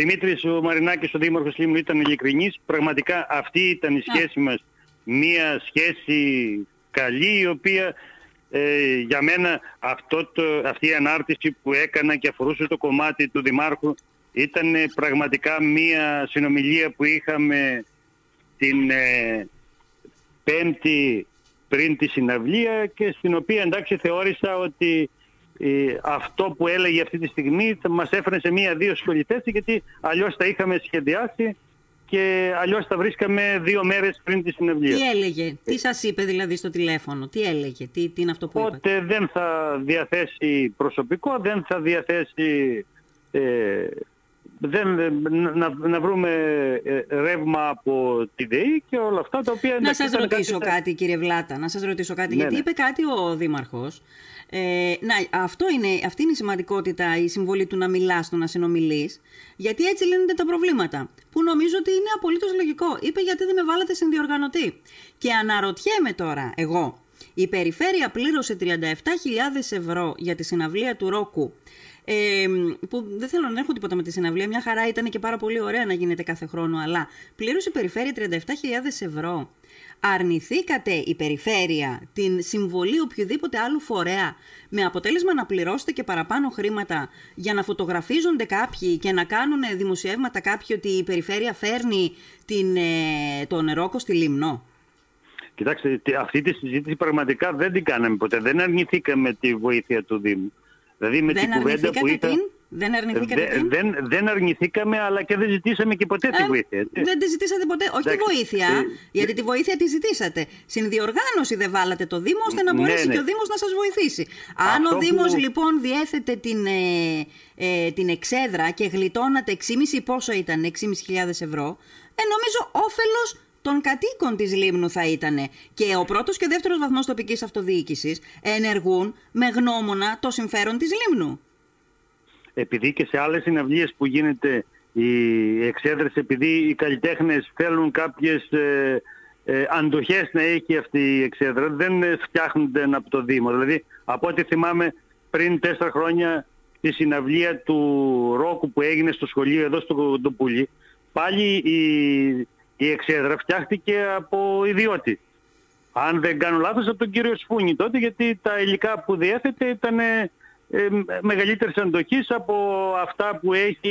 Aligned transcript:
Δημήτρης 0.00 0.44
ο 0.44 0.60
Μαρινάκης, 0.62 1.14
ο 1.14 1.18
Δήμαρχος 1.18 1.56
Λίμνου 1.56 1.76
ήταν 1.76 2.00
ειλικρινής. 2.00 2.60
Πραγματικά 2.66 3.26
αυτή 3.30 3.60
ήταν 3.60 3.96
η 3.96 4.02
σχέση 4.08 4.40
μας. 4.40 4.64
Μία 5.04 5.62
σχέση 5.66 6.66
καλή 6.90 7.40
η 7.40 7.46
οποία 7.46 7.94
ε, 8.50 8.96
για 8.96 9.22
μένα 9.22 9.60
αυτό 9.78 10.26
το, 10.26 10.42
αυτή 10.64 10.86
η 10.86 10.94
ανάρτηση 10.94 11.56
που 11.62 11.72
έκανα 11.72 12.16
και 12.16 12.28
αφορούσε 12.28 12.66
το 12.66 12.76
κομμάτι 12.76 13.28
του 13.28 13.42
Δημάρχου 13.42 13.94
ήταν 14.32 14.74
πραγματικά 14.94 15.62
μία 15.62 16.26
συνομιλία 16.30 16.90
που 16.90 17.04
είχαμε 17.04 17.84
την 18.58 18.90
ε, 18.90 19.48
πέμπτη 20.44 21.26
πριν 21.68 21.96
τη 21.96 22.08
συναυλία 22.08 22.86
και 22.86 23.14
στην 23.18 23.34
οποία 23.34 23.62
εντάξει 23.62 23.96
θεώρησα 23.96 24.56
ότι 24.56 25.02
ε, 25.02 25.19
αυτό 26.02 26.54
που 26.58 26.68
έλεγε 26.68 27.02
αυτή 27.02 27.18
τη 27.18 27.26
στιγμή 27.26 27.78
θα 27.82 27.88
μας 27.88 28.10
έφερε 28.10 28.40
σε 28.40 28.50
μία 28.50 28.74
δύο 28.74 28.94
θέση 29.26 29.50
γιατί 29.50 29.82
αλλιώς 30.00 30.36
τα 30.36 30.46
είχαμε 30.46 30.80
σχεδιάσει 30.84 31.56
και 32.06 32.52
αλλιώς 32.60 32.86
τα 32.86 32.96
βρίσκαμε 32.96 33.60
δύο 33.62 33.84
μέρες 33.84 34.20
πριν 34.24 34.42
τη 34.42 34.52
συναυλία. 34.52 34.96
Τι 34.96 35.08
έλεγε, 35.08 35.56
τι 35.64 35.78
σας 35.78 36.02
είπε 36.02 36.24
δηλαδή 36.24 36.56
στο 36.56 36.70
τηλέφωνο, 36.70 37.28
τι 37.28 37.42
έλεγε, 37.42 37.86
τι, 37.86 38.08
τι 38.08 38.22
είναι 38.22 38.30
αυτό 38.30 38.48
που 38.48 38.58
είπε. 38.58 38.68
Ότι 38.76 39.06
δεν 39.06 39.28
θα 39.32 39.76
διαθέσει 39.84 40.74
προσωπικό, 40.76 41.38
δεν 41.40 41.64
θα 41.68 41.80
διαθέσει 41.80 42.86
ε, 43.30 43.40
δεν, 44.60 45.12
να, 45.54 45.74
να 45.88 46.00
βρούμε 46.00 46.30
ε, 46.84 47.04
ρεύμα 47.08 47.68
από 47.68 48.26
τη 48.34 48.44
ΔΕΗ 48.44 48.82
και 48.90 48.96
όλα 48.96 49.20
αυτά 49.20 49.42
τα 49.42 49.52
οποία... 49.52 49.78
Να 49.80 49.94
σας 49.94 50.12
ρωτήσω 50.12 50.58
κάτι, 50.58 50.94
κύριε 50.94 51.16
Βλάτα, 51.16 51.58
να 51.58 51.68
σας 51.68 51.82
ρωτήσω 51.82 52.14
κάτι, 52.14 52.28
ναι, 52.28 52.34
γιατί 52.34 52.52
ναι. 52.52 52.58
είπε 52.58 52.70
κάτι 52.70 53.02
ο 53.04 53.36
Δήμαρχος. 53.36 54.02
Ε, 54.52 54.94
να, 55.00 55.40
αυτό 55.42 55.66
είναι, 55.68 56.00
αυτή 56.06 56.22
είναι 56.22 56.30
η 56.30 56.34
σημαντικότητα, 56.34 57.16
η 57.16 57.28
συμβολή 57.28 57.66
του 57.66 57.76
να 57.76 57.88
μιλάς, 57.88 58.28
του 58.28 58.36
να 58.36 58.46
συνομιλείς, 58.46 59.20
γιατί 59.56 59.84
έτσι 59.84 60.04
λύνονται 60.04 60.34
τα 60.34 60.44
προβλήματα, 60.44 61.10
που 61.30 61.42
νομίζω 61.42 61.76
ότι 61.78 61.90
είναι 61.90 62.10
απολύτως 62.16 62.54
λογικό. 62.54 62.98
Είπε 63.00 63.20
γιατί 63.20 63.44
δεν 63.44 63.54
με 63.54 63.64
βάλατε 63.64 63.94
συνδιοργανωτή. 63.94 64.80
Και 65.18 65.32
αναρωτιέμαι 65.32 66.12
τώρα, 66.12 66.52
εγώ, 66.56 67.02
η 67.34 67.46
περιφέρεια 67.46 68.10
πλήρωσε 68.10 68.56
37.000 68.60 68.66
ευρώ 69.70 70.14
για 70.18 70.34
τη 70.34 70.42
συναυλία 70.44 70.96
του 70.96 71.10
Ρόκου 71.10 71.52
ε, 72.04 72.46
που 72.88 73.04
δεν 73.08 73.28
θέλω 73.28 73.48
να 73.48 73.60
έχω 73.60 73.72
τίποτα 73.72 73.94
με 73.94 74.02
τη 74.02 74.10
συναυλία. 74.10 74.46
Μια 74.48 74.62
χαρά 74.62 74.88
ήταν 74.88 75.08
και 75.08 75.18
πάρα 75.18 75.36
πολύ 75.36 75.60
ωραία 75.60 75.86
να 75.86 75.92
γίνεται 75.92 76.22
κάθε 76.22 76.46
χρόνο. 76.46 76.78
Αλλά 76.78 77.08
πλήρωσε 77.36 77.68
η 77.68 77.72
περιφέρεια 77.72 78.12
37.000 78.16 78.26
ευρώ. 78.98 79.50
Αρνηθήκατε 80.00 80.90
η 80.90 81.14
περιφέρεια 81.14 82.02
την 82.12 82.42
συμβολή 82.42 83.00
οποιοδήποτε 83.00 83.58
άλλου 83.58 83.80
φορέα 83.80 84.36
με 84.68 84.82
αποτέλεσμα 84.82 85.34
να 85.34 85.46
πληρώσετε 85.46 85.92
και 85.92 86.02
παραπάνω 86.02 86.48
χρήματα 86.48 87.08
για 87.34 87.54
να 87.54 87.62
φωτογραφίζονται 87.62 88.44
κάποιοι 88.44 88.98
και 88.98 89.12
να 89.12 89.24
κάνουν 89.24 89.60
δημοσιεύματα 89.76 90.40
κάποιοι 90.40 90.76
ότι 90.78 90.88
η 90.88 91.02
περιφέρεια 91.02 91.52
φέρνει 91.52 92.12
την, 92.44 92.76
ε, 92.76 93.46
το 93.48 93.62
νερόκο 93.62 93.98
στη 93.98 94.12
Λίμνο; 94.12 94.64
Κοιτάξτε, 95.60 96.00
αυτή 96.18 96.42
τη 96.42 96.52
συζήτηση 96.52 96.96
πραγματικά 96.96 97.52
δεν 97.52 97.72
την 97.72 97.84
κάναμε 97.84 98.16
ποτέ. 98.16 98.38
Δεν 98.38 98.60
αρνηθήκαμε 98.60 99.32
τη 99.32 99.54
βοήθεια 99.54 100.04
του 100.04 100.18
Δήμου. 100.18 100.52
Δηλαδή 100.98 101.22
με 101.22 101.32
δεν 101.32 101.42
την 101.42 101.52
κουβέντα 101.52 101.90
που 101.90 102.06
είχα... 102.06 102.28
Την; 102.28 102.49
Δεν 102.72 102.94
αρνηθήκατε 102.94 103.46
την; 103.54 103.68
Δεν, 103.68 103.96
δεν 104.00 104.28
αρνηθήκαμε 104.28 105.00
αλλά 105.00 105.22
και 105.22 105.36
δεν 105.36 105.50
ζητήσαμε 105.50 105.94
και 105.94 106.06
ποτέ 106.06 106.28
τη 106.28 106.42
ε, 106.42 106.46
βοήθεια. 106.46 106.88
Δεν 106.92 107.18
τη 107.18 107.26
ζητήσατε 107.26 107.66
ποτέ. 107.66 107.90
Όχι 107.94 108.08
τη 108.08 108.16
βοήθεια, 108.26 108.66
ε, 108.66 108.84
γιατί 109.12 109.32
τη 109.32 109.42
βοήθεια 109.42 109.76
τη 109.76 109.86
ζητήσατε. 109.86 110.46
Συνδιοργάνωση 110.66 111.54
δεν 111.56 111.70
βάλατε 111.70 112.06
το 112.06 112.20
Δήμο 112.20 112.40
ώστε 112.46 112.62
να 112.62 112.72
ναι, 112.72 112.80
μπορέσει 112.80 113.06
ναι, 113.06 113.12
και 113.14 113.20
ο 113.20 113.24
Δήμος 113.24 113.48
να 113.48 113.56
σας 113.56 113.70
βοηθήσει. 113.72 114.26
Αν 114.56 114.84
ο 114.84 114.98
Δήμος 114.98 115.36
λοιπόν 115.36 115.80
διέθετε 115.80 116.36
την, 116.36 116.66
ε, 116.66 117.26
ε, 117.54 117.90
την 117.90 118.08
εξέδρα 118.08 118.70
και 118.70 118.86
γλιτώνατε 118.86 119.56
6,5 119.92 120.00
πόσο 120.04 120.32
ήταν, 120.32 120.64
6.500 120.64 120.70
ευρώ, 121.28 121.78
ε, 122.14 122.22
νομίζω 122.34 122.60
όφελος 122.72 123.40
των 123.62 123.80
κατοίκων 123.80 124.36
της 124.36 124.54
Λίμνου 124.54 124.90
θα 124.90 125.06
ήταν. 125.06 125.48
Και 125.74 125.96
ο 125.96 126.04
πρώτος 126.04 126.36
και 126.36 126.44
ο 126.44 126.48
δεύτερος 126.48 126.78
βαθμός 126.78 127.06
τοπικής 127.06 127.42
αυτοδιοίκησης 127.42 128.20
ενεργούν 128.42 129.14
με 129.30 129.46
γνώμονα 129.46 130.18
το 130.20 130.30
συμφέρον 130.30 130.78
της 130.78 130.90
Λίμνου. 131.00 131.40
Επειδή 132.54 132.92
και 132.92 133.06
σε 133.06 133.18
άλλες 133.18 133.42
συναυλίες 133.42 133.94
που 133.96 134.06
γίνεται 134.06 134.64
οι 134.92 135.66
εξέδρες, 135.66 136.14
επειδή 136.14 136.68
οι 136.68 136.74
καλλιτέχνες 136.74 137.50
θέλουν 137.54 137.90
κάποιες 137.90 138.50
ε, 138.50 139.02
ε, 139.44 139.64
αντοχές 139.70 140.30
να 140.32 140.42
έχει 140.42 140.76
αυτή 140.76 141.18
η 141.18 141.22
εξέδρα, 141.22 141.68
δεν 141.68 142.18
φτιάχνονται 142.22 142.82
από 142.82 143.10
το 143.10 143.22
Δήμο. 143.22 143.50
Δηλαδή, 143.50 143.84
από 144.04 144.28
ό,τι 144.28 144.42
θυμάμαι 144.42 144.94
πριν 145.30 145.60
τέσσερα 145.60 145.90
χρόνια 145.90 146.46
τη 146.80 146.92
συναυλία 146.92 147.58
του 147.58 147.76
Ρόκου 148.36 148.72
που 148.72 148.82
έγινε 148.82 149.12
στο 149.12 149.26
σχολείο 149.26 149.64
εδώ 149.64 149.80
στο 149.80 149.94
Κοντοπούλι, 149.94 150.68
πάλι 151.12 151.54
η 151.54 152.48
η 152.80 152.90
εξέδρα 152.90 153.36
φτιάχτηκε 153.38 154.06
από 154.16 154.64
ιδιώτη. 154.64 155.20
Αν 155.92 156.20
δεν 156.20 156.38
κάνω 156.38 156.58
λάθος 156.58 156.88
από 156.88 156.98
τον 156.98 157.10
κύριο 157.10 157.36
Σφούνη 157.36 157.76
τότε 157.76 157.98
γιατί 157.98 158.38
τα 158.42 158.60
υλικά 158.60 159.04
που 159.04 159.16
διέθετε 159.16 159.66
ήταν 159.66 159.98
ε, 160.70 160.88
μεγαλύτερης 161.20 161.76
αντοχής 161.76 162.30
από 162.30 162.54
αυτά 163.02 163.38
που 163.42 163.52
έχει 163.52 163.90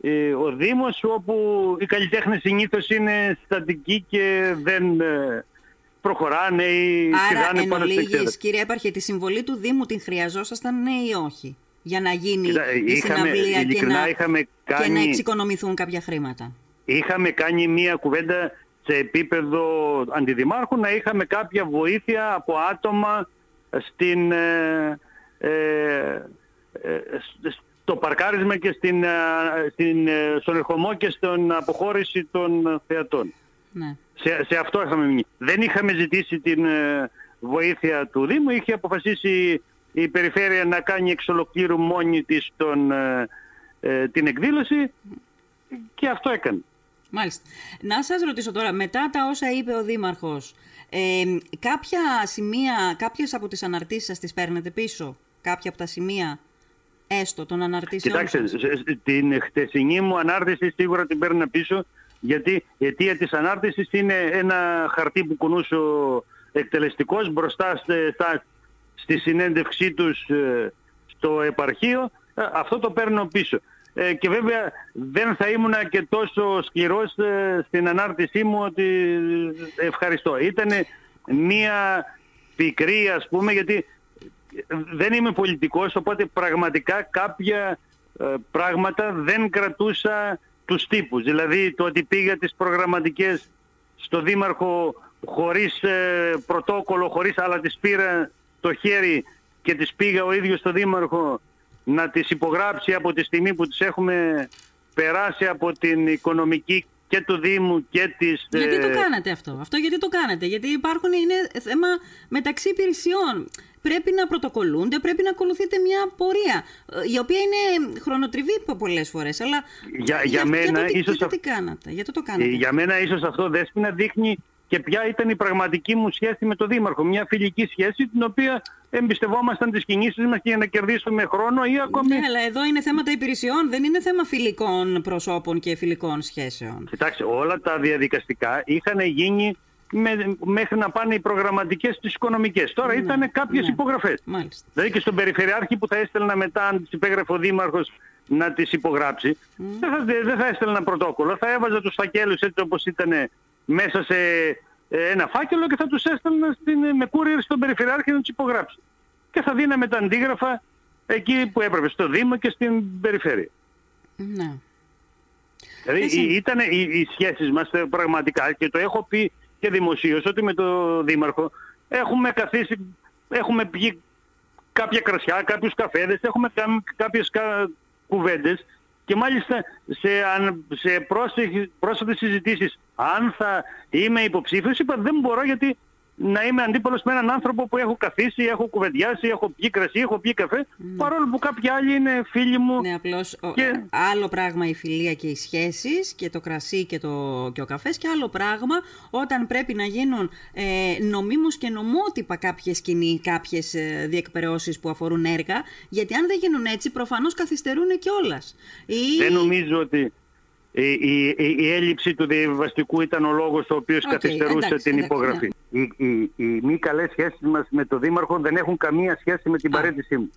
η, 0.00 0.32
ο 0.32 0.52
Δήμος 0.52 1.04
όπου 1.04 1.76
οι 1.80 1.86
καλλιτέχνες 1.86 2.40
συνήθως 2.40 2.88
είναι 2.88 3.38
στατικοί 3.44 4.04
και 4.08 4.54
δεν 4.62 5.00
ε, 5.00 5.44
προχωράνε 6.00 6.62
ή 6.62 7.10
Άρα, 7.30 7.66
πάνω 7.68 7.86
στην 7.86 8.38
κύριε 8.38 8.60
Έπαρχε, 8.60 8.90
τη 8.90 9.00
συμβολή 9.00 9.42
του 9.42 9.56
Δήμου 9.56 9.84
την 9.84 10.00
χρειαζόσασταν 10.00 10.82
ναι 10.82 10.90
ή 10.90 11.12
όχι 11.24 11.56
για 11.82 12.00
να 12.00 12.12
γίνει 12.12 12.48
η 12.84 12.96
συναυλία 12.96 13.64
και 13.64 13.86
να, 13.86 14.10
και 14.82 14.88
να 14.88 15.00
εξοικονομηθούν 15.00 15.74
κάποια 15.74 16.00
χρήματα; 16.00 16.52
Είχαμε 16.84 17.30
κάνει 17.30 17.68
μία 17.68 17.94
κουβέντα 17.94 18.52
σε 18.86 18.96
επίπεδο 18.96 19.64
αντιδημάρχου 20.08 20.76
να 20.76 20.90
είχαμε 20.90 21.24
κάποια 21.24 21.64
βοήθεια 21.64 22.34
από 22.34 22.54
άτομα 22.70 23.28
στην, 23.78 24.32
ε, 24.32 24.36
ε, 24.36 24.90
ε 24.90 24.98
στο 27.82 27.96
παρκάρισμα 27.96 28.56
και 28.56 28.72
στην, 28.72 29.04
ε, 29.04 29.08
στην, 29.72 30.08
στον 30.40 30.56
ερχομό 30.56 30.94
και 30.94 31.10
στην 31.10 31.52
αποχώρηση 31.52 32.28
των 32.30 32.82
θεατών. 32.86 33.32
Ναι. 33.72 33.96
Σε, 34.14 34.44
σε 34.48 34.56
αυτό 34.56 34.82
είχαμε 34.82 35.06
μείνει. 35.06 35.24
Δεν 35.38 35.60
είχαμε 35.60 35.92
ζητήσει 35.92 36.40
την 36.40 36.66
βοήθεια 37.40 38.06
του 38.06 38.26
Δήμου, 38.26 38.50
είχε 38.50 38.72
αποφασίσει 38.72 39.62
η 39.92 40.08
Περιφέρεια 40.08 40.64
να 40.64 40.80
κάνει 40.80 41.10
εξ 41.10 41.28
ολοκλήρου 41.28 41.78
μόνη 41.78 42.22
της 42.22 42.50
τον, 42.56 42.92
την 44.12 44.26
εκδήλωση 44.26 44.92
και 45.94 46.08
αυτό 46.08 46.30
έκανε. 46.30 46.58
Μάλιστα. 47.10 47.42
Να 47.80 48.02
σας 48.02 48.22
ρωτήσω 48.22 48.52
τώρα, 48.52 48.72
μετά 48.72 49.10
τα 49.12 49.28
όσα 49.30 49.50
είπε 49.50 49.74
ο 49.74 49.82
Δήμαρχος, 49.84 50.54
ε, 50.90 51.24
κάποια 51.58 52.00
σημεία, 52.24 52.94
κάποιες 52.98 53.34
από 53.34 53.48
τις 53.48 53.62
αναρτήσεις 53.62 54.04
σας 54.04 54.18
τις 54.18 54.34
παίρνετε 54.34 54.70
πίσω, 54.70 55.16
κάποια 55.42 55.70
από 55.70 55.78
τα 55.78 55.86
σημεία 55.86 56.38
έστω 57.06 57.46
των 57.46 57.62
αναρτήσεων 57.62 58.26
Κοιτάξτε, 58.26 58.64
την 59.04 59.42
χτεσινή 59.42 60.00
μου 60.00 60.18
ανάρτηση 60.18 60.72
σίγουρα 60.76 61.06
την 61.06 61.18
παίρνω 61.18 61.46
πίσω, 61.48 61.84
γιατί 62.20 62.64
η 62.78 62.86
αιτία 62.86 63.16
της 63.16 63.32
ανάρτησης 63.32 63.88
είναι 63.90 64.14
ένα 64.14 64.90
χαρτί 64.94 65.24
που 65.24 65.36
κουνούσε 65.36 65.74
ο 65.74 66.24
εκτελεστικός 66.52 67.32
μπροστά 67.32 67.82
στη 68.94 69.18
συνέντευξή 69.18 69.92
τους 69.92 70.28
ε, 70.28 70.72
στο 71.06 71.42
επαρχείο. 71.42 72.10
Ε, 72.34 72.42
αυτό 72.52 72.78
το 72.78 72.90
παίρνω 72.90 73.26
πίσω. 73.26 73.60
Ε, 73.94 74.14
και 74.14 74.28
βέβαια 74.28 74.72
δεν 74.92 75.36
θα 75.36 75.48
ήμουν 75.48 75.74
και 75.90 76.06
τόσο 76.08 76.62
σκληρός 76.62 77.16
ε, 77.16 77.64
στην 77.66 77.88
ανάρτησή 77.88 78.44
μου 78.44 78.58
ότι 78.60 79.16
ευχαριστώ. 79.76 80.38
Ήταν 80.38 80.68
μία 81.26 82.04
πικρή 82.56 83.08
ας 83.08 83.28
πούμε 83.28 83.52
γιατί 83.52 83.84
δεν 84.92 85.12
είμαι 85.12 85.32
πολιτικός 85.32 85.96
οπότε 85.96 86.24
πραγματικά 86.24 87.02
κάποια 87.02 87.78
ε, 88.18 88.34
πράγματα 88.50 89.12
δεν 89.12 89.50
κρατούσα 89.50 90.38
τους 90.64 90.86
τύπους. 90.86 91.22
Δηλαδή 91.22 91.72
το 91.72 91.84
ότι 91.84 92.02
πήγα 92.02 92.36
τις 92.36 92.54
προγραμματικές 92.54 93.50
στο 93.96 94.20
Δήμαρχο 94.20 94.94
χωρίς 95.24 95.80
πρωτόκολλο, 96.46 97.08
χωρίς 97.08 97.38
αλλά 97.38 97.60
τις 97.60 97.78
πήρα 97.80 98.30
το 98.60 98.74
χέρι 98.74 99.24
και 99.62 99.74
τις 99.74 99.94
πήγα 99.94 100.24
ο 100.24 100.32
ίδιος 100.32 100.58
στο 100.58 100.72
Δήμαρχο 100.72 101.40
να 101.84 102.10
τις 102.10 102.30
υπογράψει 102.30 102.94
από 102.94 103.12
τη 103.12 103.24
στιγμή 103.24 103.54
που 103.54 103.66
τις 103.66 103.80
έχουμε 103.80 104.48
περάσει 104.94 105.46
από 105.46 105.72
την 105.72 106.06
οικονομική 106.06 106.86
και 107.12 107.20
του 107.20 107.38
Δήμου 107.38 107.86
και 107.90 108.14
της... 108.18 108.48
Γιατί 108.50 108.80
το 108.80 108.86
ε, 108.86 108.94
κάνατε 108.94 109.30
αυτό, 109.30 109.58
αυτό 109.60 109.76
γιατί 109.76 109.98
το 109.98 110.08
κάνετε, 110.08 110.46
γιατί 110.46 110.68
υπάρχουν, 110.68 111.12
είναι 111.12 111.60
θέμα 111.60 111.88
μεταξύ 112.28 112.68
υπηρεσιών. 112.68 113.50
Πρέπει 113.82 114.12
να 114.12 114.26
πρωτοκολούνται, 114.26 114.98
πρέπει 114.98 115.22
να 115.22 115.30
ακολουθείτε 115.30 115.76
μια 115.78 116.00
πορεία, 116.16 116.58
η 117.14 117.18
οποία 117.18 117.38
είναι 117.46 118.00
χρονοτριβή 118.00 118.52
πολλές 118.78 119.08
φορές, 119.10 119.40
αλλά 119.40 119.64
για, 119.98 120.22
για, 120.24 120.46
μένα 120.46 120.78
γιατί, 120.78 120.98
ίσως... 120.98 121.16
Γιατί, 121.16 121.38
κάνατε, 121.38 121.90
γιατί 121.90 122.12
το 122.12 122.22
κάνατε; 122.22 122.50
Για 122.50 122.72
μένα 122.72 123.00
ίσως 123.00 123.22
αυτό 123.22 123.48
δέσποινα 123.48 123.90
δείχνει 123.90 124.38
και 124.68 124.80
ποια 124.80 125.08
ήταν 125.08 125.28
η 125.28 125.36
πραγματική 125.36 125.94
μου 125.96 126.10
σχέση 126.10 126.44
με 126.44 126.56
τον 126.56 126.68
Δήμαρχο. 126.68 127.04
Μια 127.04 127.26
φιλική 127.28 127.66
σχέση 127.70 128.06
την 128.06 128.22
οποία 128.22 128.62
εμπιστευόμασταν 128.94 129.70
τις 129.70 129.84
κινήσεις 129.84 130.26
μας 130.26 130.38
για 130.42 130.56
να 130.56 130.66
κερδίσουμε 130.66 131.24
χρόνο 131.24 131.64
ή 131.64 131.80
ακόμη... 131.80 132.08
Ναι, 132.08 132.20
αλλά 132.26 132.40
εδώ 132.40 132.64
είναι 132.64 132.80
θέματα 132.80 133.10
υπηρεσιών, 133.10 133.70
δεν 133.70 133.84
είναι 133.84 134.00
θέμα 134.00 134.24
φιλικών 134.24 135.02
προσώπων 135.02 135.60
και 135.60 135.76
φιλικών 135.76 136.22
σχέσεων. 136.22 136.86
Κοιτάξτε, 136.90 137.24
όλα 137.24 137.60
τα 137.60 137.78
διαδικαστικά 137.78 138.62
είχαν 138.64 139.00
γίνει 139.00 139.56
με, 139.92 140.36
μέχρι 140.44 140.78
να 140.78 140.90
πάνε 140.90 141.14
οι 141.14 141.20
προγραμματικές 141.20 141.98
τις 141.98 142.14
οικονομικές. 142.14 142.72
Τώρα 142.72 142.94
ναι, 142.94 143.00
ήταν 143.00 143.30
κάποιες 143.32 143.64
ναι. 143.64 143.72
υπογραφές. 143.72 144.20
Μάλιστα. 144.24 144.66
Δηλαδή 144.74 144.92
και 144.92 145.00
στον 145.00 145.14
Περιφερειάρχη 145.14 145.76
που 145.76 145.88
θα 145.88 145.96
έστελνα 145.96 146.36
μετά, 146.36 146.68
αν 146.68 146.78
τις 146.78 146.90
υπέγραφε 146.90 147.32
ο 147.32 147.38
Δήμαρχος, 147.38 147.92
να 148.26 148.52
τις 148.52 148.72
υπογράψει, 148.72 149.38
mm. 149.58 149.62
δεν, 149.80 149.90
θα, 149.90 150.04
δεν 150.24 150.36
θα 150.38 150.46
έστελνα 150.46 150.82
πρωτόκολλο, 150.82 151.36
θα 151.36 151.52
έβαζα 151.52 151.80
τους 151.80 151.94
φακέλους 151.94 152.40
έτσι 152.40 152.60
όπως 152.60 152.84
ήταν 152.84 153.30
μέσα 153.64 154.02
σε 154.02 154.14
ε, 154.14 154.56
ένα 154.98 155.26
φάκελο 155.26 155.66
και 155.66 155.76
θα 155.76 155.86
τους 155.86 156.04
έστελνα 156.04 156.56
στην, 156.60 156.84
ε, 156.84 156.92
με 156.92 157.08
courier 157.10 157.40
στον 157.40 157.58
Περιφερειάρχη 157.58 158.10
να 158.10 158.20
τους 158.20 158.28
υπογράψει. 158.28 158.78
Και 159.30 159.42
θα 159.42 159.54
δίναμε 159.54 159.86
τα 159.88 159.98
αντίγραφα 159.98 160.62
εκεί 161.06 161.50
που 161.52 161.60
έπρεπε, 161.60 161.88
στο 161.88 162.08
Δήμο 162.08 162.36
και 162.36 162.50
στην 162.50 163.00
Περιφέρεια. 163.00 163.48
Ναι. 164.16 164.52
Δηλαδή 165.84 166.34
ήταν 166.34 166.58
οι, 166.58 166.80
οι 166.80 167.08
σχέσεις 167.12 167.50
μας 167.50 167.70
ε, 167.72 167.84
πραγματικά 167.90 168.52
και 168.52 168.68
το 168.68 168.78
έχω 168.78 169.06
πει 169.08 169.32
και 169.60 169.70
δημοσίως 169.70 170.24
ότι 170.24 170.42
με 170.42 170.54
το 170.54 171.02
Δήμαρχο 171.02 171.50
έχουμε 171.88 172.30
καθίσει, 172.30 172.94
έχουμε 173.28 173.64
πιει 173.64 174.02
κάποια 174.72 175.00
κρασιά, 175.00 175.42
κάποιους 175.42 175.74
καφέδες, 175.74 176.20
έχουμε 176.20 176.48
κάνει 176.54 176.82
κάποιες 176.96 177.30
κουβέντες 178.08 178.64
και 179.04 179.16
μάλιστα 179.16 179.64
σε, 179.88 180.08
σε 180.74 181.06
πρόσθετες 181.78 182.18
συζητήσεις 182.18 182.78
αν 182.94 183.34
θα 183.38 183.64
είμαι 183.90 184.20
υποψήφιος 184.20 184.78
είπα 184.78 184.96
δεν 184.98 185.18
μπορώ 185.20 185.44
γιατί 185.44 185.76
να 186.14 186.44
είμαι 186.44 186.62
αντίπαλος 186.62 187.02
με 187.04 187.12
έναν 187.12 187.30
άνθρωπο 187.30 187.68
που 187.68 187.76
έχω 187.76 187.96
καθίσει, 187.96 188.42
έχω 188.42 188.66
κουβεντιάσει, 188.66 189.28
έχω 189.28 189.48
πιει 189.50 189.70
κρασί, 189.70 190.00
έχω 190.00 190.18
πιει 190.18 190.34
καφέ, 190.34 190.66
ναι. 190.76 190.96
παρόλο 190.96 191.28
που 191.30 191.38
κάποιοι 191.38 191.68
άλλοι 191.68 191.94
είναι 191.94 192.22
φίλοι 192.26 192.58
μου. 192.58 192.80
Ναι, 192.80 192.94
απλώς 192.94 193.36
και... 193.54 193.82
άλλο 193.90 194.28
πράγμα 194.28 194.66
η 194.66 194.74
φιλία 194.74 195.14
και 195.14 195.26
οι 195.26 195.36
σχέσεις 195.36 196.12
και 196.14 196.30
το 196.30 196.40
κρασί 196.40 196.84
και, 196.84 196.98
το, 196.98 197.50
και 197.54 197.60
ο 197.60 197.64
καφές 197.64 197.98
και 197.98 198.08
άλλο 198.08 198.28
πράγμα 198.28 198.74
όταν 199.10 199.46
πρέπει 199.46 199.74
να 199.74 199.84
γίνουν 199.84 200.30
ε, 200.52 200.62
νομίμως 201.02 201.56
και 201.56 201.68
νομότυπα 201.68 202.36
κάποιες 202.36 202.76
σκηνή, 202.76 203.20
κάποιες 203.22 203.74
ε, 203.74 204.06
διεκπαιρεώσεις 204.08 204.80
που 204.80 204.88
αφορούν 204.88 205.24
έργα, 205.24 205.62
γιατί 205.88 206.14
αν 206.14 206.26
δεν 206.26 206.38
γίνουν 206.40 206.64
έτσι 206.64 206.90
προφανώς 206.90 207.34
καθυστερούν 207.34 207.98
κιόλα. 207.98 208.42
Ή... 208.86 209.18
Δεν 209.18 209.32
νομίζω 209.32 209.78
ότι 209.78 210.12
η, 210.72 210.92
η, 210.92 211.34
η, 211.36 211.72
έλλειψη 211.72 212.14
του 212.14 212.26
διαβαστικού 212.26 213.00
ήταν 213.00 213.24
ο 213.24 213.32
λόγος 213.32 213.70
ο 213.70 213.74
οποίος 213.74 214.04
okay, 214.06 214.10
καθυστερούσε 214.10 214.74
την 214.74 214.98
υπογραφή. 214.98 215.46
Ναι. 215.46 215.61
Οι, 215.74 215.92
οι, 215.96 216.32
οι 216.36 216.60
μη 216.62 216.78
καλές 216.78 217.10
σχέσεις 217.10 217.40
μας 217.40 217.66
με 217.70 217.84
τον 217.84 218.00
Δήμαρχο 218.00 218.38
δεν 218.38 218.56
έχουν 218.56 218.76
καμία 218.76 219.16
σχέση 219.20 219.48
με 219.48 219.58
την 219.58 219.70
παρέτησή 219.70 220.16
μου. 220.16 220.30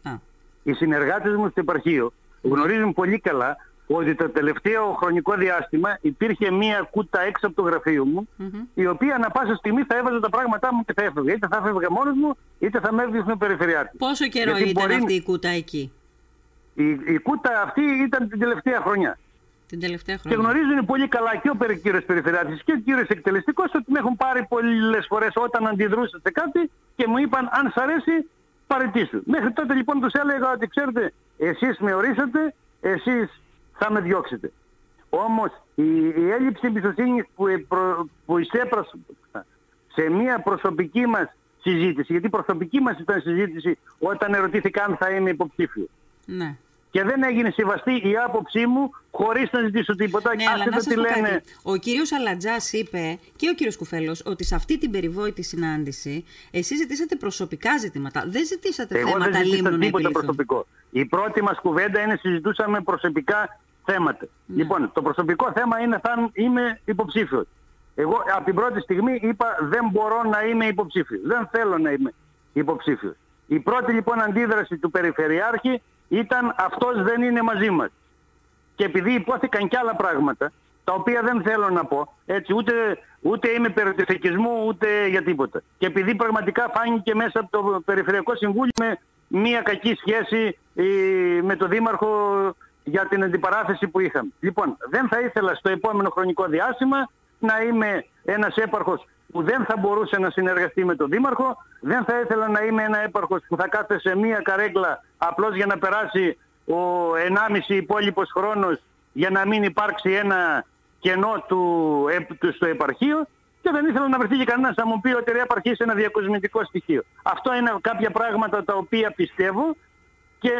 Οι 0.63 0.73
συνεργάτες 0.73 1.35
μου 1.35 1.49
στο 1.49 1.59
επαρχείο 1.59 2.13
γνωρίζουν 2.41 2.93
πολύ 2.93 3.19
καλά 3.19 3.57
ότι 3.87 4.15
το 4.15 4.29
τελευταίο 4.29 4.93
χρονικό 4.93 5.35
διάστημα 5.35 5.97
υπήρχε 6.01 6.51
μία 6.51 6.87
κούτα 6.91 7.21
έξω 7.21 7.47
από 7.47 7.55
το 7.55 7.61
γραφείο 7.61 8.05
μου, 8.05 8.27
η 8.73 8.87
οποία 8.87 9.15
ανα 9.15 9.29
πάσα 9.29 9.55
στιγμή 9.55 9.83
θα 9.83 9.97
έβαζε 9.97 10.19
τα 10.19 10.29
πράγματά 10.29 10.73
μου 10.73 10.83
και 10.85 10.93
θα 10.93 11.03
έφευγε. 11.03 11.31
Είτε 11.31 11.47
θα 11.47 11.57
έφευγε 11.57 11.87
μόνος 11.89 12.15
μου, 12.15 12.37
είτε 12.59 12.79
θα 12.79 12.93
με 12.93 13.03
έβγαινε 13.03 13.23
στο 13.27 13.37
περιφερειάρχη. 13.37 13.97
Πόσο 13.97 14.27
καιρό 14.27 14.51
Γιατί 14.51 14.69
ήταν 14.69 14.83
μπορεί... 14.83 14.95
αυτή 14.95 15.13
η 15.13 15.21
κούτα 15.21 15.49
εκεί; 15.49 15.91
Η, 16.73 16.89
η 16.89 17.19
κούτα 17.19 17.61
αυτή 17.61 17.81
ήταν 17.81 18.29
την 18.29 18.39
τελευταία 18.39 18.81
χρονιά. 18.81 19.17
Την 19.67 19.79
τελευταία 19.79 20.17
χρονιά. 20.17 20.37
Και 20.37 20.43
γνωρίζουν 20.43 20.85
πολύ 20.85 21.07
καλά 21.07 21.35
και 21.35 21.49
ο 21.49 21.55
κύριος 21.83 22.03
Περιφερειάτης 22.03 22.63
και 22.63 22.71
ο 22.71 22.79
κύριος 22.85 23.07
Εκτελεστικός 23.07 23.73
ότι 23.73 23.91
με 23.91 23.99
έχουν 23.99 24.15
πάρει 24.15 24.45
πολλές 24.49 25.05
φορές 25.07 25.31
όταν 25.35 25.67
αντιδρούσα 25.67 26.19
σε 26.23 26.31
κάτι 26.31 26.71
και 26.95 27.07
μου 27.07 27.17
είπαν 27.17 27.49
αν 27.51 27.71
σ' 27.71 27.77
αρέσει 27.77 28.29
παρετήσου. 28.67 29.21
Μέχρι 29.25 29.51
τότε 29.51 29.73
λοιπόν 29.73 29.99
τους 30.01 30.13
έλεγα 30.13 30.51
ότι 30.51 30.67
ξέρετε 30.67 31.13
εσείς 31.37 31.77
με 31.79 31.93
ορίσατε, 31.93 32.53
εσείς 32.81 33.41
θα 33.77 33.91
με 33.91 33.99
διώξετε. 33.99 34.51
Όμως 35.09 35.51
η, 35.75 36.05
η 36.05 36.29
έλλειψη 36.31 36.67
εμπιστοσύνης 36.67 37.25
που, 37.35 37.45
προ, 37.67 38.09
που 38.25 38.35
σε 39.93 40.09
μια 40.09 40.39
προσωπική 40.39 41.05
μας 41.05 41.35
συζήτηση, 41.61 42.11
γιατί 42.11 42.29
προσωπική 42.29 42.79
μας 42.79 42.99
ήταν 42.99 43.21
συζήτηση 43.21 43.77
όταν 43.99 44.33
ερωτήθηκα 44.33 44.83
αν 44.83 44.97
θα 44.97 45.09
είμαι 45.09 45.29
υποψήφιος. 45.29 45.89
Ναι 46.25 46.55
και 46.95 47.03
δεν 47.03 47.23
έγινε 47.23 47.49
σεβαστή 47.49 47.91
η 47.91 48.17
άποψή 48.25 48.65
μου 48.65 48.89
χωρίς 49.11 49.51
να 49.51 49.59
ζητήσω 49.59 49.95
τίποτα. 49.95 50.35
Ναι, 50.35 50.43
αλλά 50.53 50.65
να 50.65 50.81
σας 50.81 50.95
λένε... 50.95 51.29
Κάτι. 51.29 51.49
Ο 51.63 51.75
κύριος 51.75 52.11
Αλατζάς 52.11 52.73
είπε 52.73 53.19
και 53.35 53.49
ο 53.49 53.53
κύριος 53.53 53.77
Κουφέλος 53.77 54.21
ότι 54.25 54.43
σε 54.43 54.55
αυτή 54.55 54.77
την 54.77 54.91
περιβόητη 54.91 55.43
συνάντηση 55.43 56.25
εσείς 56.51 56.77
ζητήσατε 56.77 57.15
προσωπικά 57.15 57.77
ζητήματα. 57.77 58.23
Δεν 58.27 58.45
ζητήσατε 58.45 58.99
Εγώ 58.99 59.09
θέματα 59.09 59.29
δεν 59.31 59.45
ζητήσα 59.45 59.77
τίποτα 59.77 60.11
προσωπικό. 60.11 60.65
Η 60.89 61.05
πρώτη 61.05 61.43
μας 61.43 61.59
κουβέντα 61.59 62.01
είναι 62.01 62.15
συζητούσαμε 62.21 62.81
προσωπικά 62.81 63.59
θέματα. 63.85 64.27
Ναι. 64.45 64.55
Λοιπόν, 64.55 64.91
το 64.93 65.01
προσωπικό 65.01 65.51
θέμα 65.55 65.79
είναι 65.79 65.99
θα 66.03 66.29
είμαι 66.33 66.79
υποψήφιος. 66.85 67.47
Εγώ 67.95 68.23
από 68.35 68.45
την 68.45 68.55
πρώτη 68.55 68.79
στιγμή 68.79 69.19
είπα 69.21 69.57
δεν 69.61 69.89
μπορώ 69.91 70.23
να 70.23 70.41
είμαι 70.43 70.65
υποψήφιος. 70.65 71.21
Δεν 71.23 71.49
θέλω 71.51 71.77
να 71.77 71.91
είμαι 71.91 72.13
υποψήφιος. 72.53 73.15
Η 73.47 73.59
πρώτη 73.59 73.91
λοιπόν 73.91 74.21
αντίδραση 74.21 74.77
του 74.77 74.91
Περιφερειάρχη 74.91 75.81
ήταν 76.07 76.55
αυτός 76.57 77.03
δεν 77.03 77.21
είναι 77.21 77.41
μαζί 77.41 77.69
μας. 77.69 77.89
Και 78.75 78.85
επειδή 78.85 79.13
υπόθηκαν 79.13 79.67
και 79.67 79.77
άλλα 79.77 79.95
πράγματα, 79.95 80.51
τα 80.83 80.93
οποία 80.93 81.21
δεν 81.21 81.41
θέλω 81.41 81.69
να 81.69 81.85
πω, 81.85 82.13
έτσι, 82.25 82.53
ούτε, 82.53 82.73
ούτε 83.21 83.51
είμαι 83.51 83.69
περιφερειακισμού 83.69 84.65
ούτε 84.67 85.07
για 85.07 85.23
τίποτα. 85.23 85.61
Και 85.77 85.85
επειδή 85.85 86.15
πραγματικά 86.15 86.71
φάνηκε 86.73 87.15
μέσα 87.15 87.39
από 87.39 87.49
το 87.51 87.81
Περιφερειακό 87.85 88.35
Συμβούλιο 88.35 88.71
με 88.79 88.99
μία 89.27 89.61
κακή 89.61 89.95
σχέση 89.95 90.57
ε, 90.75 90.83
με 91.41 91.55
τον 91.55 91.69
Δήμαρχο 91.69 92.09
για 92.83 93.07
την 93.07 93.23
αντιπαράθεση 93.23 93.87
που 93.87 93.99
είχαμε. 93.99 94.29
Λοιπόν, 94.39 94.77
δεν 94.89 95.07
θα 95.07 95.19
ήθελα 95.19 95.55
στο 95.55 95.69
επόμενο 95.69 96.09
χρονικό 96.09 96.45
διάστημα 96.45 97.09
να 97.39 97.61
είμαι 97.61 98.05
ένας 98.25 98.55
έπαρχος 98.55 99.05
που 99.35 99.43
δεν 99.43 99.65
θα 99.65 99.77
μπορούσε 99.77 100.17
να 100.17 100.29
συνεργαστεί 100.29 100.85
με 100.85 100.95
τον 100.95 101.09
Δήμαρχο. 101.09 101.57
Δεν 101.79 102.03
θα 102.03 102.19
ήθελα 102.19 102.47
να 102.47 102.61
είμαι 102.61 102.83
ένα 102.83 102.99
έπαρχος 102.99 103.41
που 103.47 103.55
θα 103.55 103.67
κάθεται 103.67 103.99
σε 103.99 104.15
μία 104.15 104.39
καρέκλα 104.43 105.03
απλώς 105.17 105.55
για 105.55 105.65
να 105.65 105.77
περάσει 105.77 106.37
ο 106.65 106.79
1,5 107.13 107.59
υπόλοιπος 107.67 108.31
χρόνος 108.31 108.79
για 109.11 109.29
να 109.29 109.47
μην 109.47 109.63
υπάρξει 109.63 110.11
ένα 110.11 110.65
κενό 110.99 111.43
του, 111.47 111.59
του 112.39 112.53
στο 112.53 112.65
επαρχείο 112.65 113.27
και 113.61 113.69
δεν 113.71 113.85
ήθελα 113.85 114.07
να 114.07 114.17
βρεθεί 114.17 114.37
και 114.37 114.43
κανένας 114.43 114.75
να 114.75 114.85
μου 114.85 114.99
πει 115.01 115.13
ότι 115.13 115.31
η 115.31 115.39
επαρχή 115.39 115.69
είναι 115.69 115.77
ένα 115.79 115.93
διακοσμητικό 115.93 116.63
στοιχείο. 116.63 117.03
Αυτό 117.23 117.55
είναι 117.55 117.75
κάποια 117.81 118.11
πράγματα 118.11 118.63
τα 118.63 118.73
οποία 118.73 119.11
πιστεύω 119.11 119.75
και 120.39 120.51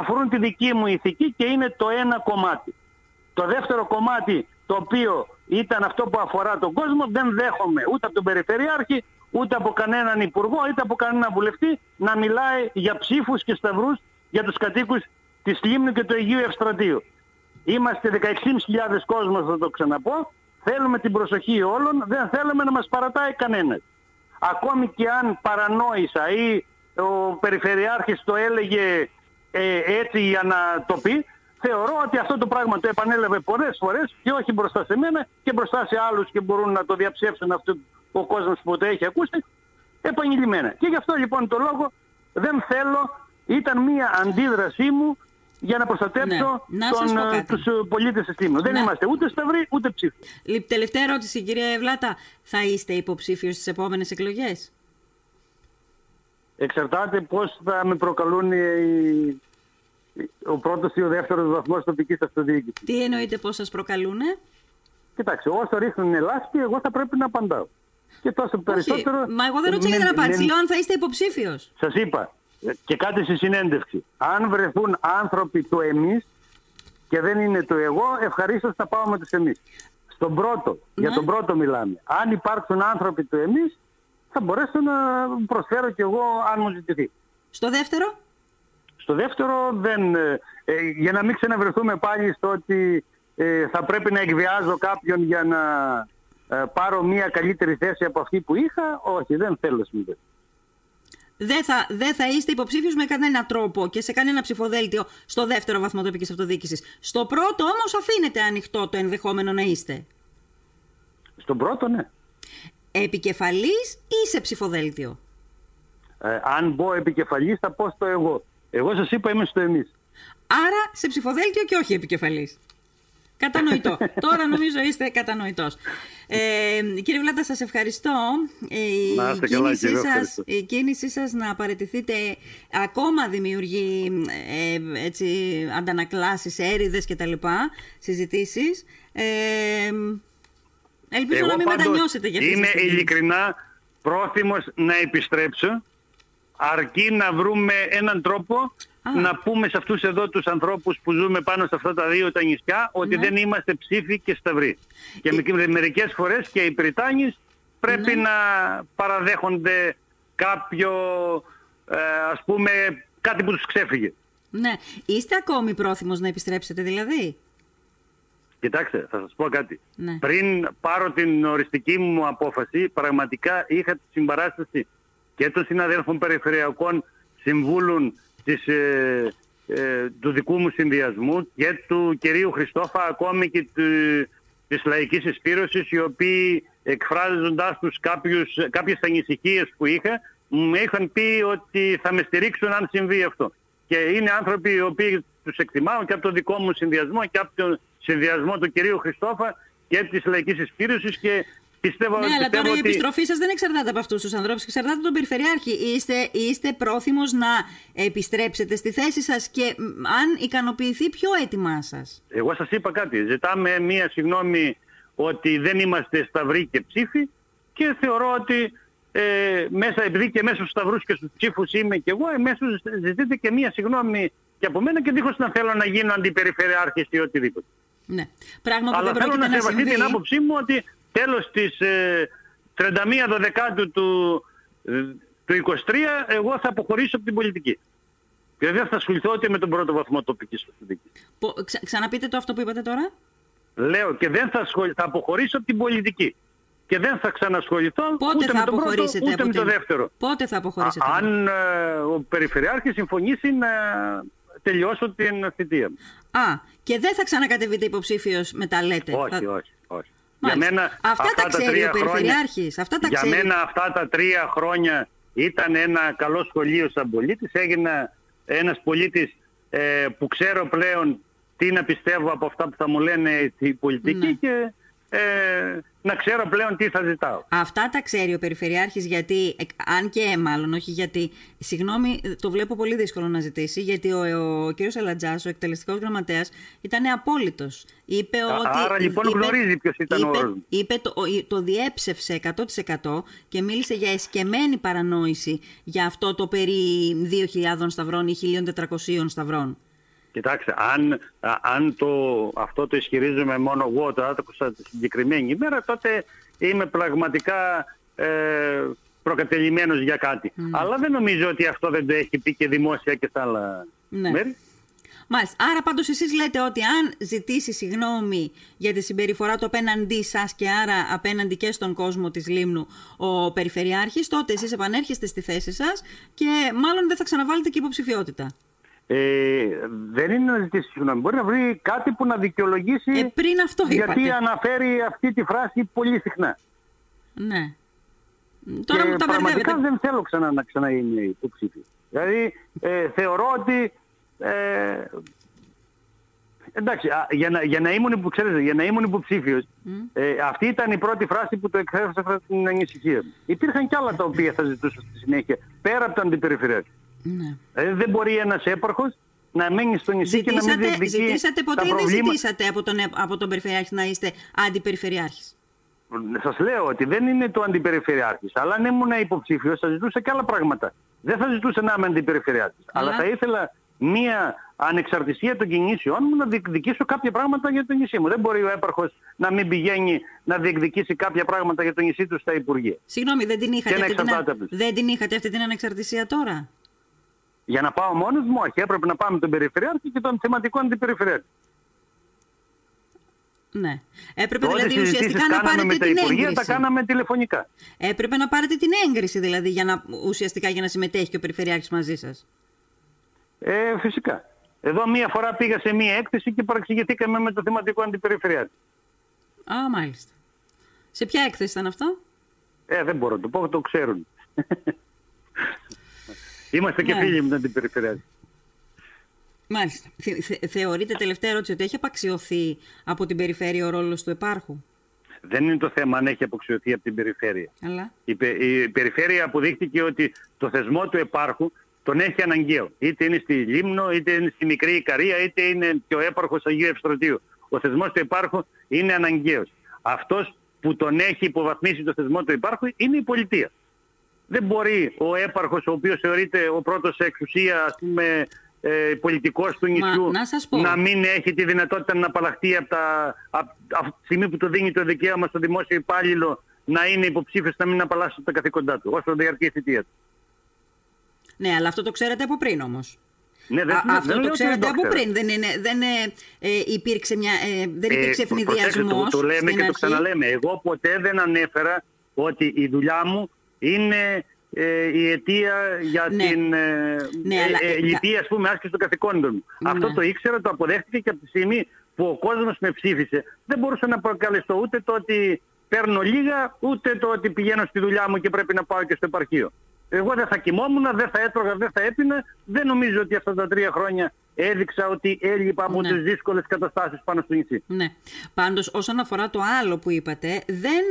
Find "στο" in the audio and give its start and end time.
87.50-87.70, 89.02-89.14, 92.32-92.48, 105.26-105.46, 107.00-107.26, 117.90-118.06, 119.44-119.60, 359.98-360.12, 455.46-455.58, 489.14-489.26, 497.40-497.54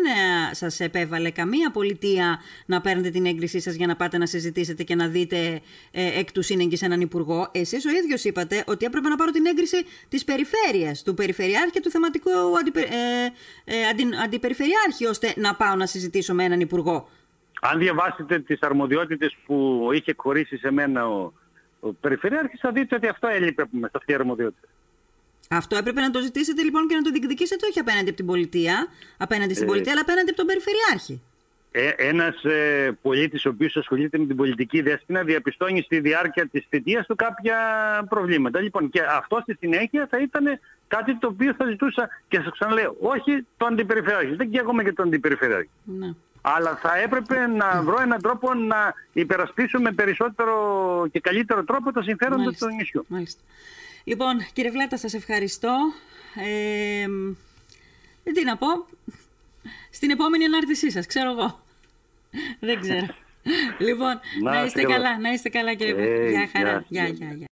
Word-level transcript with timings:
ε, 0.51 0.53
σας 0.53 0.79
επέβαλε 0.79 1.29
καμία 1.29 1.72
πολιτεία 1.72 2.39
να 2.65 2.81
παίρνετε 2.81 3.10
την 3.10 3.25
έγκρισή 3.25 3.60
σας 3.60 3.74
για 3.74 3.88
να 3.88 3.96
πάτε 3.96 4.17
να 4.17 4.25
συζητήσετε 4.25 4.84
και 4.84 4.96
να 4.96 5.08
δείτε 5.08 5.62
ε, 5.91 6.20
εκ 6.20 6.31
του 6.31 6.41
σύνεγγυ 6.41 6.77
έναν 6.81 7.01
υπουργό. 7.01 7.50
Εσείς 7.51 7.86
ο 7.86 7.89
ίδιος 7.89 8.24
είπατε 8.24 8.63
ότι 8.67 8.86
έπρεπε 8.86 9.10
να 9.10 9.15
πάρω 9.15 9.31
την 9.31 9.46
έγκριση 9.46 9.77
της 10.10 10.24
περιφέρειας, 10.24 11.03
του 11.03 11.13
περιφερειάρχη 11.13 11.70
και 11.70 11.79
του 11.79 11.89
θεματικού 11.89 12.29
αντιπε, 12.60 12.79
ε, 12.79 12.86
ε, 13.65 13.86
αντι, 13.89 14.03
αντιπεριφερειάρχη, 14.24 15.06
ώστε 15.06 15.34
να 15.36 15.56
πάω 15.56 15.75
να 15.75 15.86
συζητήσω 15.86 16.34
με 16.34 16.43
έναν 16.43 16.60
υπουργό. 16.60 17.10
Αν 17.63 17.80
διαβάσετε 17.80 18.39
τις 18.39 18.62
αρμοδιότητες 18.62 19.36
που 19.45 19.89
είχε 19.93 20.13
χωρίσει 20.17 20.58
σε 20.58 20.71
μένα 20.71 21.08
ο, 21.08 21.32
ο 21.80 21.93
Περιφερειάρχης 21.93 22.60
θα 22.60 22.71
δείτε 22.71 22.95
ότι 22.95 23.08
αυτό 23.08 23.28
έλειπε 23.28 23.65
με 23.71 23.89
αυτή 23.93 24.12
η 24.12 24.15
αρμοδιότητα. 24.15 24.67
Αυτό 25.50 25.76
έπρεπε 25.76 26.02
να 26.02 26.10
το 26.10 26.19
ζητήσετε 26.21 26.63
λοιπόν 26.63 26.88
και 26.88 26.95
να 26.95 27.02
το 27.02 27.10
διεκδικήσετε 27.10 27.65
όχι 27.69 27.80
απέναντι 27.80 28.08
από 28.08 28.17
την 28.17 28.26
πολιτεία, 28.26 28.88
απέναντι 29.17 29.54
στην 29.54 29.65
ε, 29.65 29.67
πολιτεία, 29.67 29.91
αλλά 29.91 30.02
απέναντι 30.02 30.30
από 30.30 30.38
τον 30.38 30.47
Περιφερειάρχη. 30.47 31.21
Ε, 31.71 31.89
ένας 31.97 32.43
ε, 32.43 32.97
πολίτης 33.02 33.45
ο 33.45 33.50
οποίος 33.50 33.78
ασχολείται 33.78 34.17
με 34.17 34.26
την 34.26 34.36
πολιτική 34.36 34.82
δέσποινα 34.82 35.24
διαπιστώνει 35.24 35.82
στη 35.82 36.00
διάρκεια 36.00 36.47
της 36.47 36.65
θητείας 36.69 37.06
του 37.06 37.15
κάποια 37.15 37.58
προβλήματα. 38.10 38.60
Λοιπόν, 38.62 38.89
και 38.89 39.02
αυτό 39.02 39.39
στη 39.41 39.56
συνέχεια 39.60 40.08
θα 40.10 40.17
ήταν 40.17 40.60
κάτι 40.88 41.17
το 41.17 41.28
οποίο 41.28 41.54
θα 41.54 41.65
ζητούσα 41.65 42.10
και 42.28 42.38
σας 42.38 42.52
ξαναλέω, 42.52 42.95
όχι 43.00 43.45
το 43.58 43.65
αντιπεριφερειάρχη, 43.65 44.36
δεν 44.36 44.50
καίγομαι 44.52 44.84
και 44.84 44.93
το 44.93 45.04
αντιπεριφερειάρχη. 45.04 45.69
Ναι 45.84 46.10
αλλά 46.41 46.75
θα 46.75 46.97
έπρεπε 46.97 47.47
να 47.47 47.82
βρω 47.82 48.01
έναν 48.01 48.21
τρόπο 48.21 48.54
να 48.54 48.93
υπερασπίσω 49.13 49.80
με 49.80 49.91
περισσότερο 49.91 51.08
και 51.12 51.19
καλύτερο 51.19 51.63
τρόπο 51.63 51.91
τα 51.91 52.01
συμφέροντα 52.04 52.51
του 52.60 52.67
νησιού. 52.67 53.06
Μάλιστα. 53.08 53.41
Λοιπόν, 54.04 54.45
κύριε 54.54 54.71
Βλάτα, 54.71 54.97
σας 54.97 55.13
ευχαριστώ. 55.13 55.73
Ε, 56.36 57.06
τι 58.34 58.43
να 58.43 58.58
πω. 58.58 58.67
Στην 59.89 60.10
επόμενη 60.10 60.45
ανάρτησή 60.45 60.91
σας, 60.91 61.06
ξέρω 61.06 61.32
εγώ. 61.32 61.63
Δεν 62.60 62.80
ξέρω. 62.80 63.08
λοιπόν, 63.80 64.19
να, 64.41 64.63
είστε 64.63 64.84
καλά, 64.84 65.19
να 65.19 65.32
είστε 65.32 65.49
καλά 65.49 65.73
κύριε 65.73 65.93
Βλάτα. 65.93 66.30
Γεια 66.30 66.49
χαρά. 66.54 66.86
Γεια, 66.88 67.08
γεια, 67.08 67.34
γεια. 67.34 67.47